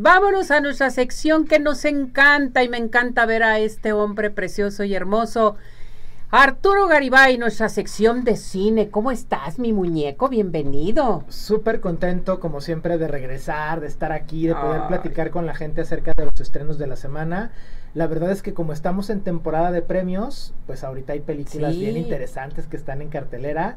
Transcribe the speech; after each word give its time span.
Vámonos 0.00 0.50
a 0.50 0.62
nuestra 0.62 0.88
sección 0.88 1.46
que 1.46 1.58
nos 1.58 1.84
encanta 1.84 2.62
y 2.62 2.68
me 2.70 2.78
encanta 2.78 3.26
ver 3.26 3.42
a 3.42 3.58
este 3.58 3.92
hombre 3.92 4.30
precioso 4.30 4.84
y 4.84 4.94
hermoso. 4.94 5.56
Arturo 6.30 6.86
Garibay, 6.86 7.36
nuestra 7.36 7.68
sección 7.68 8.24
de 8.24 8.38
cine. 8.38 8.88
¿Cómo 8.88 9.10
estás, 9.10 9.58
mi 9.58 9.74
muñeco? 9.74 10.30
Bienvenido. 10.30 11.24
Súper 11.28 11.82
contento, 11.82 12.40
como 12.40 12.62
siempre, 12.62 12.96
de 12.96 13.06
regresar, 13.06 13.80
de 13.80 13.86
estar 13.86 14.12
aquí, 14.12 14.46
de 14.46 14.54
poder 14.54 14.86
platicar 14.88 15.30
con 15.30 15.44
la 15.44 15.54
gente 15.54 15.82
acerca 15.82 16.14
de 16.16 16.24
los 16.24 16.40
estrenos 16.40 16.78
de 16.78 16.86
la 16.86 16.96
semana. 16.96 17.52
La 17.92 18.06
verdad 18.06 18.30
es 18.30 18.40
que 18.40 18.54
como 18.54 18.72
estamos 18.72 19.10
en 19.10 19.20
temporada 19.20 19.72
de 19.72 19.82
premios, 19.82 20.54
pues 20.66 20.84
ahorita 20.84 21.12
hay 21.12 21.20
películas 21.20 21.76
bien 21.76 21.98
interesantes 21.98 22.66
que 22.66 22.78
están 22.78 23.02
en 23.02 23.10
cartelera. 23.10 23.76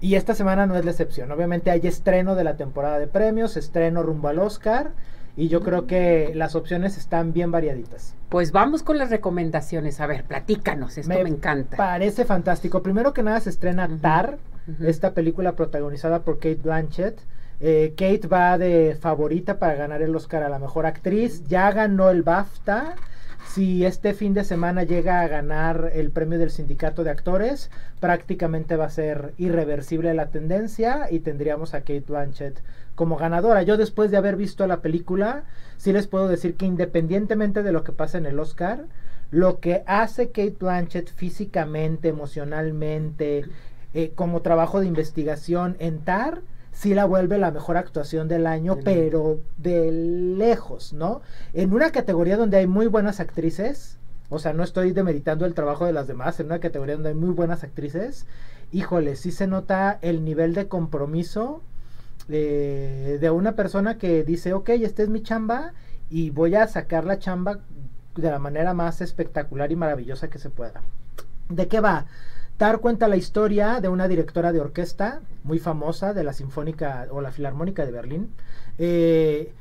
Y 0.00 0.14
esta 0.14 0.36
semana 0.36 0.66
no 0.66 0.76
es 0.76 0.84
la 0.84 0.92
excepción. 0.92 1.32
Obviamente 1.32 1.72
hay 1.72 1.80
estreno 1.88 2.36
de 2.36 2.44
la 2.44 2.56
temporada 2.56 3.00
de 3.00 3.08
premios, 3.08 3.56
estreno 3.56 4.04
rumbo 4.04 4.28
al 4.28 4.38
Oscar 4.38 4.92
y 5.36 5.48
yo 5.48 5.60
creo 5.60 5.86
que 5.86 6.32
las 6.34 6.54
opciones 6.54 6.96
están 6.96 7.32
bien 7.32 7.50
variaditas. 7.50 8.14
Pues 8.30 8.52
vamos 8.52 8.82
con 8.82 8.98
las 8.98 9.10
recomendaciones. 9.10 10.00
A 10.00 10.06
ver, 10.06 10.24
platícanos, 10.24 10.96
esto 10.96 11.22
me, 11.22 11.28
encanta. 11.28 11.76
Parece 11.76 12.24
fantástico. 12.24 12.82
Primero 12.82 13.12
que 13.12 13.22
nada 13.22 13.40
se 13.40 13.50
estrena 13.50 13.88
Tar, 14.00 14.38
esta 14.82 15.12
película 15.12 15.52
protagonizada 15.52 16.20
por 16.20 16.36
Kate 16.36 16.60
Blanchett. 16.62 17.20
Eh, 17.60 17.94
Kate 17.96 18.26
va 18.26 18.58
de 18.58 18.96
favorita 19.00 19.58
para 19.58 19.74
ganar 19.74 20.02
el 20.02 20.14
Oscar 20.16 20.42
a 20.42 20.48
la 20.48 20.58
mejor 20.58 20.86
actriz. 20.86 21.44
Ya 21.46 21.70
ganó 21.70 22.10
el 22.10 22.22
BAFTA. 22.22 22.96
Si 23.46 23.84
este 23.84 24.12
fin 24.12 24.34
de 24.34 24.42
semana 24.42 24.82
llega 24.82 25.20
a 25.20 25.28
ganar 25.28 25.92
el 25.94 26.10
premio 26.10 26.38
del 26.38 26.50
sindicato 26.50 27.04
de 27.04 27.10
actores, 27.10 27.70
prácticamente 28.00 28.76
va 28.76 28.86
a 28.86 28.90
ser 28.90 29.34
irreversible 29.38 30.12
la 30.14 30.26
tendencia 30.26 31.06
y 31.10 31.20
tendríamos 31.20 31.72
a 31.72 31.80
Kate 31.80 32.04
Blanchett 32.08 32.60
como 32.96 33.16
ganadora. 33.16 33.62
Yo 33.62 33.76
después 33.76 34.10
de 34.10 34.16
haber 34.16 34.34
visto 34.34 34.66
la 34.66 34.80
película, 34.80 35.44
sí 35.76 35.92
les 35.92 36.08
puedo 36.08 36.26
decir 36.26 36.56
que 36.56 36.66
independientemente 36.66 37.62
de 37.62 37.70
lo 37.70 37.84
que 37.84 37.92
pasa 37.92 38.18
en 38.18 38.26
el 38.26 38.40
Oscar, 38.40 38.86
lo 39.30 39.60
que 39.60 39.84
hace 39.86 40.28
Kate 40.28 40.56
Blanchett 40.58 41.12
físicamente, 41.12 42.08
emocionalmente, 42.08 43.44
eh, 43.94 44.12
como 44.14 44.42
trabajo 44.42 44.80
de 44.80 44.86
investigación 44.86 45.76
en 45.78 46.00
TAR, 46.00 46.40
sí 46.72 46.94
la 46.94 47.04
vuelve 47.04 47.38
la 47.38 47.50
mejor 47.50 47.76
actuación 47.76 48.28
del 48.28 48.46
año, 48.46 48.78
pero 48.84 49.40
de 49.56 49.90
lejos, 49.92 50.92
¿no? 50.92 51.22
En 51.54 51.72
una 51.72 51.90
categoría 51.90 52.36
donde 52.36 52.58
hay 52.58 52.66
muy 52.66 52.86
buenas 52.86 53.20
actrices, 53.20 53.98
o 54.28 54.38
sea, 54.38 54.52
no 54.52 54.62
estoy 54.62 54.92
demeritando 54.92 55.46
el 55.46 55.54
trabajo 55.54 55.86
de 55.86 55.92
las 55.92 56.06
demás, 56.06 56.38
en 56.40 56.46
una 56.46 56.58
categoría 56.58 56.96
donde 56.96 57.10
hay 57.10 57.14
muy 57.14 57.30
buenas 57.30 57.64
actrices, 57.64 58.26
híjole, 58.72 59.16
sí 59.16 59.32
se 59.32 59.46
nota 59.46 59.98
el 60.02 60.24
nivel 60.24 60.54
de 60.54 60.68
compromiso 60.68 61.62
eh, 62.28 63.18
de 63.20 63.30
una 63.30 63.52
persona 63.52 63.98
que 63.98 64.24
dice, 64.24 64.52
ok, 64.52 64.70
esta 64.70 65.02
es 65.02 65.08
mi 65.08 65.22
chamba 65.22 65.72
y 66.10 66.30
voy 66.30 66.54
a 66.54 66.66
sacar 66.66 67.04
la 67.04 67.18
chamba 67.18 67.60
de 68.16 68.30
la 68.30 68.38
manera 68.38 68.74
más 68.74 69.00
espectacular 69.00 69.70
y 69.70 69.76
maravillosa 69.76 70.28
que 70.28 70.38
se 70.38 70.50
pueda. 70.50 70.82
¿De 71.48 71.68
qué 71.68 71.80
va? 71.80 72.06
Tar 72.56 72.78
cuenta 72.78 73.06
la 73.08 73.16
historia 73.16 73.80
de 73.80 73.88
una 73.88 74.08
directora 74.08 74.52
de 74.52 74.60
orquesta 74.60 75.20
muy 75.44 75.58
famosa 75.58 76.14
de 76.14 76.24
la 76.24 76.32
Sinfónica 76.32 77.06
o 77.10 77.20
la 77.20 77.30
Filarmónica 77.30 77.84
de 77.84 77.92
Berlín, 77.92 78.30
eh, 78.78 79.52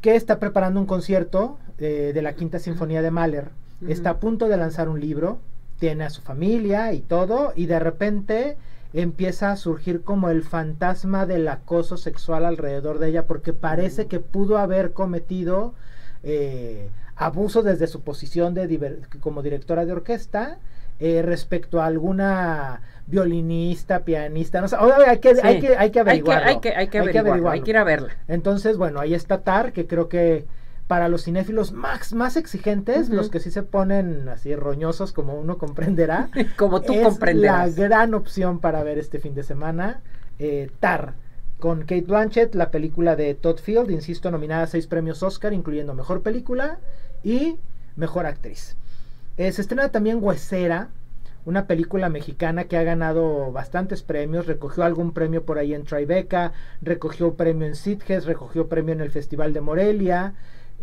que 0.00 0.16
está 0.16 0.40
preparando 0.40 0.80
un 0.80 0.86
concierto 0.86 1.58
eh, 1.78 2.10
de 2.12 2.22
la 2.22 2.34
Quinta 2.34 2.58
Sinfonía 2.58 3.02
de 3.02 3.10
Mahler. 3.10 3.50
Está 3.88 4.10
a 4.10 4.20
punto 4.20 4.48
de 4.48 4.56
lanzar 4.56 4.88
un 4.88 5.00
libro, 5.00 5.38
tiene 5.80 6.04
a 6.04 6.10
su 6.10 6.22
familia 6.22 6.92
y 6.92 7.00
todo, 7.00 7.52
y 7.56 7.66
de 7.66 7.80
repente 7.80 8.56
empieza 8.94 9.50
a 9.50 9.56
surgir 9.56 10.02
como 10.02 10.30
el 10.30 10.42
fantasma 10.42 11.26
del 11.26 11.48
acoso 11.48 11.96
sexual 11.96 12.44
alrededor 12.44 12.98
de 12.98 13.08
ella, 13.08 13.26
porque 13.26 13.52
parece 13.52 14.06
que 14.06 14.20
pudo 14.20 14.58
haber 14.58 14.92
cometido 14.92 15.74
eh, 16.22 16.88
abuso 17.16 17.62
desde 17.62 17.86
su 17.86 18.02
posición 18.02 18.54
de 18.54 19.00
como 19.20 19.42
directora 19.42 19.84
de 19.84 19.92
orquesta 19.92 20.58
eh, 21.00 21.22
respecto 21.22 21.80
a 21.80 21.86
alguna 21.86 22.80
violinista, 23.06 24.00
pianista, 24.00 24.60
no 24.60 24.68
sé, 24.68 24.76
hay, 24.76 25.18
que, 25.18 25.34
hay, 25.42 25.60
que, 25.60 25.76
hay 25.76 25.90
que 25.90 26.00
averiguarlo. 26.00 26.48
Hay 26.48 26.60
que, 26.60 26.70
hay 26.70 26.88
que, 26.88 26.98
averiguarlo, 26.98 27.50
hay 27.50 27.60
que 27.62 27.70
ir 27.70 27.76
a 27.76 27.84
verla. 27.84 28.16
Entonces, 28.28 28.76
bueno, 28.76 29.00
ahí 29.00 29.14
está 29.14 29.42
Tar, 29.42 29.72
que 29.72 29.86
creo 29.86 30.08
que 30.08 30.46
para 30.86 31.08
los 31.08 31.24
cinéfilos 31.24 31.72
más, 31.72 32.12
más 32.12 32.36
exigentes, 32.36 33.08
los 33.08 33.30
que 33.30 33.40
sí 33.40 33.50
se 33.50 33.62
ponen 33.62 34.28
así 34.28 34.54
roñosos, 34.54 35.12
como 35.12 35.34
uno 35.34 35.58
comprenderá, 35.58 36.28
como 36.56 36.82
tú 36.82 36.92
es 36.92 37.04
comprenderás. 37.04 37.76
La 37.76 37.88
gran 37.88 38.14
opción 38.14 38.60
para 38.60 38.82
ver 38.82 38.98
este 38.98 39.18
fin 39.18 39.34
de 39.34 39.42
semana, 39.42 40.02
eh, 40.38 40.70
Tar, 40.80 41.14
con 41.58 41.80
Kate 41.80 42.02
Blanchett, 42.02 42.54
la 42.54 42.70
película 42.70 43.16
de 43.16 43.34
Todd 43.34 43.58
Field, 43.58 43.90
insisto, 43.90 44.30
nominada 44.30 44.64
a 44.64 44.66
seis 44.66 44.86
premios 44.86 45.22
Oscar, 45.22 45.52
incluyendo 45.52 45.94
Mejor 45.94 46.22
Película 46.22 46.78
y 47.22 47.56
Mejor 47.96 48.26
Actriz. 48.26 48.76
Eh, 49.36 49.52
se 49.52 49.62
estrena 49.62 49.88
también 49.90 50.18
Huesera, 50.20 50.88
una 51.44 51.66
película 51.66 52.08
mexicana 52.08 52.64
que 52.64 52.76
ha 52.76 52.82
ganado 52.82 53.50
bastantes 53.50 54.02
premios, 54.02 54.46
recogió 54.46 54.84
algún 54.84 55.12
premio 55.12 55.44
por 55.44 55.58
ahí 55.58 55.74
en 55.74 55.84
Tribeca, 55.84 56.52
recogió 56.80 57.34
premio 57.34 57.66
en 57.66 57.74
Sitges, 57.74 58.26
recogió 58.26 58.68
premio 58.68 58.92
en 58.92 59.00
el 59.00 59.10
Festival 59.10 59.52
de 59.52 59.60
Morelia, 59.60 60.34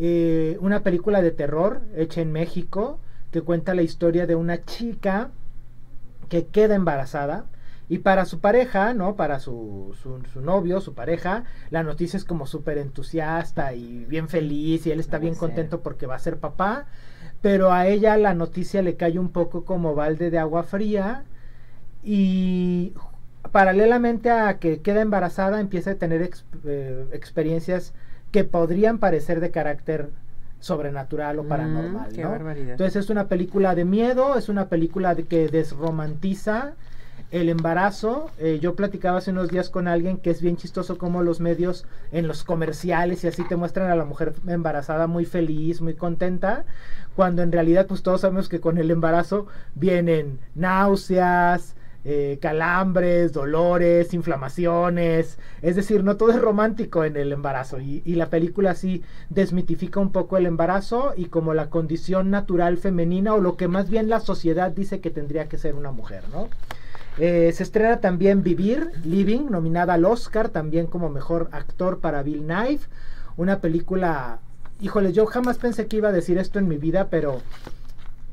eh, 0.02 0.58
una 0.62 0.82
película 0.82 1.22
de 1.22 1.32
terror 1.32 1.82
hecha 1.94 2.22
en 2.22 2.32
México 2.32 3.00
que 3.32 3.42
cuenta 3.42 3.76
la 3.76 3.82
historia 3.82 4.26
de 4.26 4.36
una 4.36 4.64
chica 4.64 5.32
que 6.30 6.48
queda 6.48 6.76
embarazada 6.76 7.46
y 7.90 7.98
para 7.98 8.24
su 8.24 8.40
pareja, 8.40 8.94
¿no? 8.94 9.16
Para 9.18 9.40
su, 9.40 9.94
su, 10.02 10.42
novio, 10.42 10.80
su 10.80 10.94
pareja, 10.94 11.44
la 11.70 11.84
noticia 11.84 12.16
es 12.16 12.24
como 12.24 12.46
súper 12.46 12.78
entusiasta 12.78 13.74
y 13.74 14.06
bien 14.06 14.30
feliz 14.30 14.88
y 14.88 14.92
él 14.92 15.02
está 15.02 15.18
bien 15.18 15.36
contento 15.36 15.82
porque 15.82 16.06
va 16.06 16.16
a 16.16 16.20
ser 16.20 16.38
papá, 16.38 16.86
pero 17.42 17.74
a 17.74 17.88
ella 17.88 18.16
la 18.16 18.34
noticia 18.34 18.82
le 18.82 18.96
cae 18.96 19.20
un 19.20 19.30
poco 19.30 19.66
como 19.66 19.96
balde 19.96 20.30
de 20.30 20.38
agua 20.38 20.64
fría 20.64 21.26
y 22.04 22.94
paralelamente 23.52 24.30
a 24.30 24.60
que 24.60 24.82
queda 24.82 25.02
embarazada 25.02 25.60
empieza 25.60 25.92
a 25.92 25.96
tener 25.96 26.30
eh, 26.66 27.06
experiencias 27.12 27.94
que 28.32 28.44
podrían 28.44 29.00
parecer 29.00 29.40
de 29.40 29.52
carácter 29.52 30.10
sobrenatural 30.60 31.40
o 31.40 31.44
mm, 31.44 31.48
paranormal. 31.48 32.58
Entonces 32.58 32.96
es 32.96 33.10
una 33.10 33.28
película 33.28 33.76
de 33.76 33.86
miedo, 33.86 34.38
es 34.38 34.50
una 34.50 34.68
película 34.68 35.16
de 35.16 35.24
que 35.24 35.48
desromantiza 35.48 36.74
el 37.32 37.50
embarazo. 37.50 38.32
Eh, 38.40 38.60
yo 38.62 38.76
platicaba 38.76 39.20
hace 39.20 39.32
unos 39.32 39.50
días 39.50 39.70
con 39.70 39.88
alguien 39.88 40.18
que 40.18 40.32
es 40.32 40.42
bien 40.42 40.58
chistoso 40.58 40.98
como 40.98 41.24
los 41.24 41.40
medios 41.40 41.86
en 42.12 42.28
los 42.28 42.44
comerciales 42.44 43.24
y 43.24 43.28
así 43.28 43.48
te 43.48 43.56
muestran 43.56 43.90
a 43.92 43.96
la 43.96 44.06
mujer 44.06 44.34
embarazada 44.48 45.08
muy 45.08 45.26
feliz, 45.26 45.82
muy 45.82 45.94
contenta, 45.94 46.66
cuando 47.16 47.42
en 47.42 47.52
realidad 47.52 47.88
pues 47.88 48.04
todos 48.04 48.22
sabemos 48.22 48.50
que 48.50 48.60
con 48.60 48.78
el 48.78 48.92
embarazo 48.92 49.48
vienen 49.76 50.40
náuseas, 50.56 51.76
eh, 52.06 52.40
calambres, 52.42 53.34
dolores, 53.34 54.14
inflamaciones. 54.14 55.38
Es 55.62 55.76
decir, 55.76 56.04
no 56.04 56.16
todo 56.16 56.32
es 56.32 56.40
romántico 56.40 57.04
en 57.04 57.18
el 57.18 57.34
embarazo. 57.34 57.80
Y, 57.82 58.02
la 58.16 58.30
película 58.30 58.74
sí 58.74 59.04
desmitifica 59.30 60.00
un 60.00 60.12
poco 60.12 60.38
el 60.38 60.46
embarazo 60.46 61.14
y 61.18 61.26
como 61.26 61.54
la 61.54 61.70
condición 61.70 62.30
natural 62.30 62.78
femenina 62.78 63.34
o 63.34 63.42
lo 63.42 63.58
que 63.58 63.68
más 63.68 63.90
bien 63.90 64.08
la 64.10 64.22
sociedad 64.22 64.72
dice 64.72 65.02
que 65.02 65.10
tendría 65.12 65.50
que 65.50 65.58
ser 65.58 65.76
una 65.76 65.92
mujer, 65.92 66.24
¿no? 66.32 66.48
Eh, 67.18 67.52
se 67.54 67.64
estrena 67.64 68.00
también 68.00 68.44
Vivir, 68.44 68.92
Living, 69.04 69.50
nominada 69.50 69.96
al 69.96 70.06
Oscar, 70.06 70.50
también 70.50 70.88
como 70.88 71.10
mejor 71.10 71.50
actor 71.52 72.00
para 72.00 72.24
Bill 72.24 72.44
Knife. 72.44 72.88
Una 73.36 73.60
película, 73.60 74.40
híjole, 74.80 75.12
yo 75.12 75.26
jamás 75.26 75.58
pensé 75.58 75.88
que 75.88 75.98
iba 75.98 76.10
a 76.10 76.14
decir 76.14 76.38
esto 76.38 76.60
en 76.60 76.70
mi 76.70 76.78
vida, 76.78 77.10
pero 77.10 77.42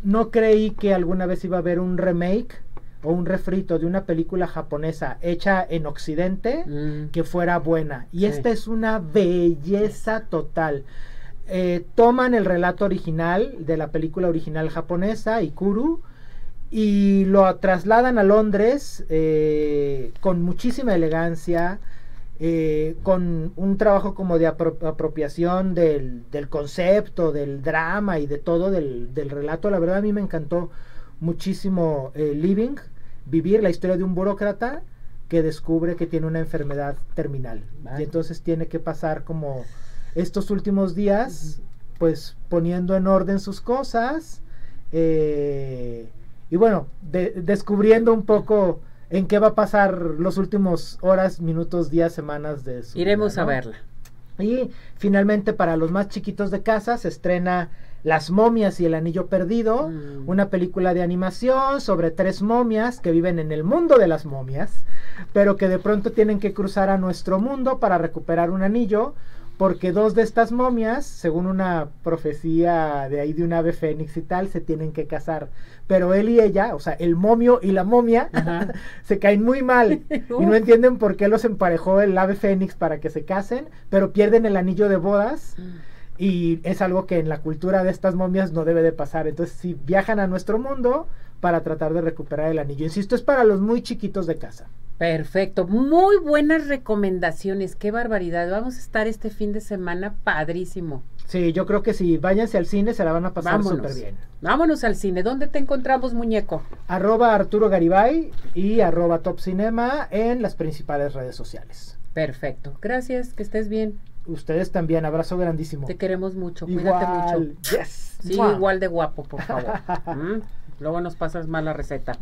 no 0.04 0.30
creí 0.30 0.70
que 0.70 0.94
alguna 0.94 1.26
vez 1.26 1.44
iba 1.44 1.56
a 1.56 1.60
haber 1.60 1.80
un 1.80 1.98
remake 1.98 2.65
o 3.02 3.12
un 3.12 3.26
refrito 3.26 3.78
de 3.78 3.86
una 3.86 4.04
película 4.04 4.46
japonesa 4.46 5.18
hecha 5.20 5.64
en 5.68 5.86
Occidente 5.86 6.64
mm. 6.66 7.10
que 7.10 7.24
fuera 7.24 7.58
buena. 7.58 8.06
Y 8.12 8.26
esta 8.26 8.50
es 8.50 8.66
una 8.66 8.98
belleza 8.98 10.24
total. 10.28 10.84
Eh, 11.48 11.84
toman 11.94 12.34
el 12.34 12.44
relato 12.44 12.84
original 12.84 13.54
de 13.60 13.76
la 13.76 13.88
película 13.88 14.28
original 14.28 14.68
japonesa, 14.68 15.42
Ikuru, 15.42 16.02
y 16.70 17.24
lo 17.26 17.54
trasladan 17.56 18.18
a 18.18 18.24
Londres 18.24 19.04
eh, 19.08 20.12
con 20.20 20.42
muchísima 20.42 20.94
elegancia, 20.94 21.78
eh, 22.40 22.96
con 23.04 23.52
un 23.54 23.78
trabajo 23.78 24.14
como 24.14 24.38
de 24.38 24.48
apropiación 24.48 25.74
del, 25.74 26.24
concepto, 26.50 27.30
del 27.30 27.62
drama 27.62 28.18
y 28.18 28.26
de 28.26 28.38
todo 28.38 28.72
del, 28.72 29.14
del, 29.14 29.30
relato. 29.30 29.70
La 29.70 29.78
verdad 29.78 29.98
a 29.98 30.02
mí 30.02 30.12
me 30.12 30.20
encantó 30.20 30.70
muchísimo 31.20 32.12
Living 32.14 32.76
vivir 33.26 33.62
la 33.62 33.70
historia 33.70 33.96
de 33.96 34.04
un 34.04 34.14
burócrata 34.14 34.82
que 35.28 35.42
descubre 35.42 35.96
que 35.96 36.06
tiene 36.06 36.26
una 36.26 36.38
enfermedad 36.38 36.96
terminal. 37.14 37.64
Y 37.98 38.04
entonces 38.04 38.42
tiene 38.42 38.68
que 38.68 38.78
pasar 38.78 39.24
como 39.24 39.64
estos 40.14 40.50
últimos 40.50 40.94
días, 40.94 41.60
pues 41.98 42.36
poniendo 42.48 42.96
en 42.96 43.06
orden 43.06 43.40
sus 43.40 43.60
cosas. 43.60 44.40
Eh, 44.92 46.08
y 46.48 46.56
bueno, 46.56 46.86
descubriendo 47.02 48.12
un 48.12 48.24
poco 48.24 48.80
en 49.10 49.26
qué 49.26 49.38
va 49.40 49.48
a 49.48 49.54
pasar 49.54 50.00
los 50.00 50.38
últimos 50.38 50.98
horas, 51.00 51.40
minutos, 51.40 51.90
días, 51.90 52.12
semanas 52.12 52.64
de 52.64 52.84
su 52.84 52.98
Iremos 52.98 53.36
a 53.36 53.44
verla. 53.44 53.76
Y 54.38 54.70
finalmente 54.96 55.54
para 55.54 55.76
los 55.76 55.90
más 55.90 56.08
chiquitos 56.08 56.50
de 56.50 56.62
casa 56.62 56.98
se 56.98 57.08
estrena 57.08 57.70
Las 58.06 58.30
momias 58.30 58.78
y 58.78 58.86
el 58.86 58.94
anillo 58.94 59.26
perdido, 59.26 59.88
Mm. 59.88 60.28
una 60.28 60.48
película 60.48 60.94
de 60.94 61.02
animación 61.02 61.80
sobre 61.80 62.12
tres 62.12 62.40
momias 62.40 63.00
que 63.00 63.10
viven 63.10 63.40
en 63.40 63.50
el 63.50 63.64
mundo 63.64 63.98
de 63.98 64.06
las 64.06 64.26
momias, 64.26 64.70
pero 65.32 65.56
que 65.56 65.66
de 65.68 65.80
pronto 65.80 66.12
tienen 66.12 66.38
que 66.38 66.54
cruzar 66.54 66.88
a 66.88 66.98
nuestro 66.98 67.40
mundo 67.40 67.80
para 67.80 67.98
recuperar 67.98 68.50
un 68.52 68.62
anillo, 68.62 69.14
porque 69.58 69.90
dos 69.90 70.14
de 70.14 70.22
estas 70.22 70.52
momias, 70.52 71.04
según 71.04 71.46
una 71.46 71.88
profecía 72.04 73.08
de 73.10 73.20
ahí 73.20 73.32
de 73.32 73.42
un 73.42 73.52
ave 73.54 73.72
fénix 73.72 74.16
y 74.18 74.22
tal, 74.22 74.46
se 74.50 74.60
tienen 74.60 74.92
que 74.92 75.06
casar. 75.08 75.48
Pero 75.88 76.14
él 76.14 76.28
y 76.28 76.40
ella, 76.40 76.76
o 76.76 76.78
sea, 76.78 76.92
el 76.92 77.16
momio 77.16 77.58
y 77.60 77.72
la 77.72 77.82
momia, 77.82 78.28
Ajá. 78.32 78.68
se 79.04 79.18
caen 79.18 79.42
muy 79.42 79.62
mal 79.62 80.02
y 80.10 80.46
no 80.46 80.54
entienden 80.54 80.98
por 80.98 81.16
qué 81.16 81.26
los 81.26 81.44
emparejó 81.44 82.00
el 82.00 82.16
ave 82.16 82.36
fénix 82.36 82.76
para 82.76 83.00
que 83.00 83.10
se 83.10 83.24
casen, 83.24 83.66
pero 83.90 84.12
pierden 84.12 84.46
el 84.46 84.56
anillo 84.56 84.88
de 84.88 84.96
bodas 84.96 85.56
y 86.18 86.60
es 86.62 86.82
algo 86.82 87.06
que 87.06 87.18
en 87.18 87.28
la 87.28 87.40
cultura 87.40 87.84
de 87.84 87.90
estas 87.90 88.14
momias 88.14 88.52
no 88.52 88.64
debe 88.64 88.82
de 88.82 88.92
pasar. 88.92 89.26
Entonces, 89.26 89.56
si 89.56 89.74
viajan 89.74 90.20
a 90.20 90.26
nuestro 90.26 90.58
mundo 90.58 91.06
para 91.40 91.62
tratar 91.62 91.92
de 91.92 92.00
recuperar 92.00 92.50
el 92.50 92.58
anillo, 92.58 92.84
insisto, 92.84 93.14
es 93.14 93.22
para 93.22 93.44
los 93.44 93.60
muy 93.60 93.82
chiquitos 93.82 94.26
de 94.26 94.36
casa. 94.36 94.68
Perfecto, 94.98 95.66
muy 95.66 96.16
buenas 96.16 96.68
recomendaciones, 96.68 97.76
qué 97.76 97.90
barbaridad. 97.90 98.50
Vamos 98.50 98.76
a 98.76 98.78
estar 98.78 99.06
este 99.06 99.28
fin 99.28 99.52
de 99.52 99.60
semana 99.60 100.14
padrísimo. 100.24 101.02
Sí, 101.26 101.52
yo 101.52 101.66
creo 101.66 101.82
que 101.82 101.92
si 101.92 102.16
váyanse 102.16 102.56
al 102.56 102.66
cine 102.66 102.94
se 102.94 103.04
la 103.04 103.12
van 103.12 103.26
a 103.26 103.34
pasar 103.34 103.62
súper 103.62 103.94
bien. 103.94 104.16
Vámonos 104.40 104.84
al 104.84 104.96
cine. 104.96 105.22
¿Dónde 105.22 105.48
te 105.48 105.58
encontramos, 105.58 106.14
muñeco? 106.14 106.62
Arroba 106.88 107.34
Arturo 107.34 107.68
Garibay 107.68 108.30
y 108.54 108.80
arroba 108.80 109.18
Top 109.18 109.40
Cinema 109.40 110.08
en 110.10 110.40
las 110.40 110.54
principales 110.54 111.12
redes 111.12 111.36
sociales. 111.36 111.98
Perfecto. 112.14 112.78
Gracias, 112.80 113.34
que 113.34 113.42
estés 113.42 113.68
bien. 113.68 113.98
Ustedes 114.26 114.72
también, 114.72 115.04
abrazo 115.04 115.38
grandísimo. 115.38 115.86
Te 115.86 115.96
queremos 115.96 116.34
mucho. 116.34 116.66
Cuídate 116.66 117.06
mucho. 117.06 117.42
Igual, 117.42 117.56
yes. 117.70 118.18
Sí, 118.22 118.32
igual 118.34 118.80
de 118.80 118.86
guapo, 118.88 119.22
por 119.22 119.42
favor. 119.42 119.72
¿Mm? 120.16 120.40
Luego 120.80 121.00
nos 121.00 121.16
pasas 121.16 121.46
mal 121.46 121.64
la 121.64 121.72
receta. 121.72 122.12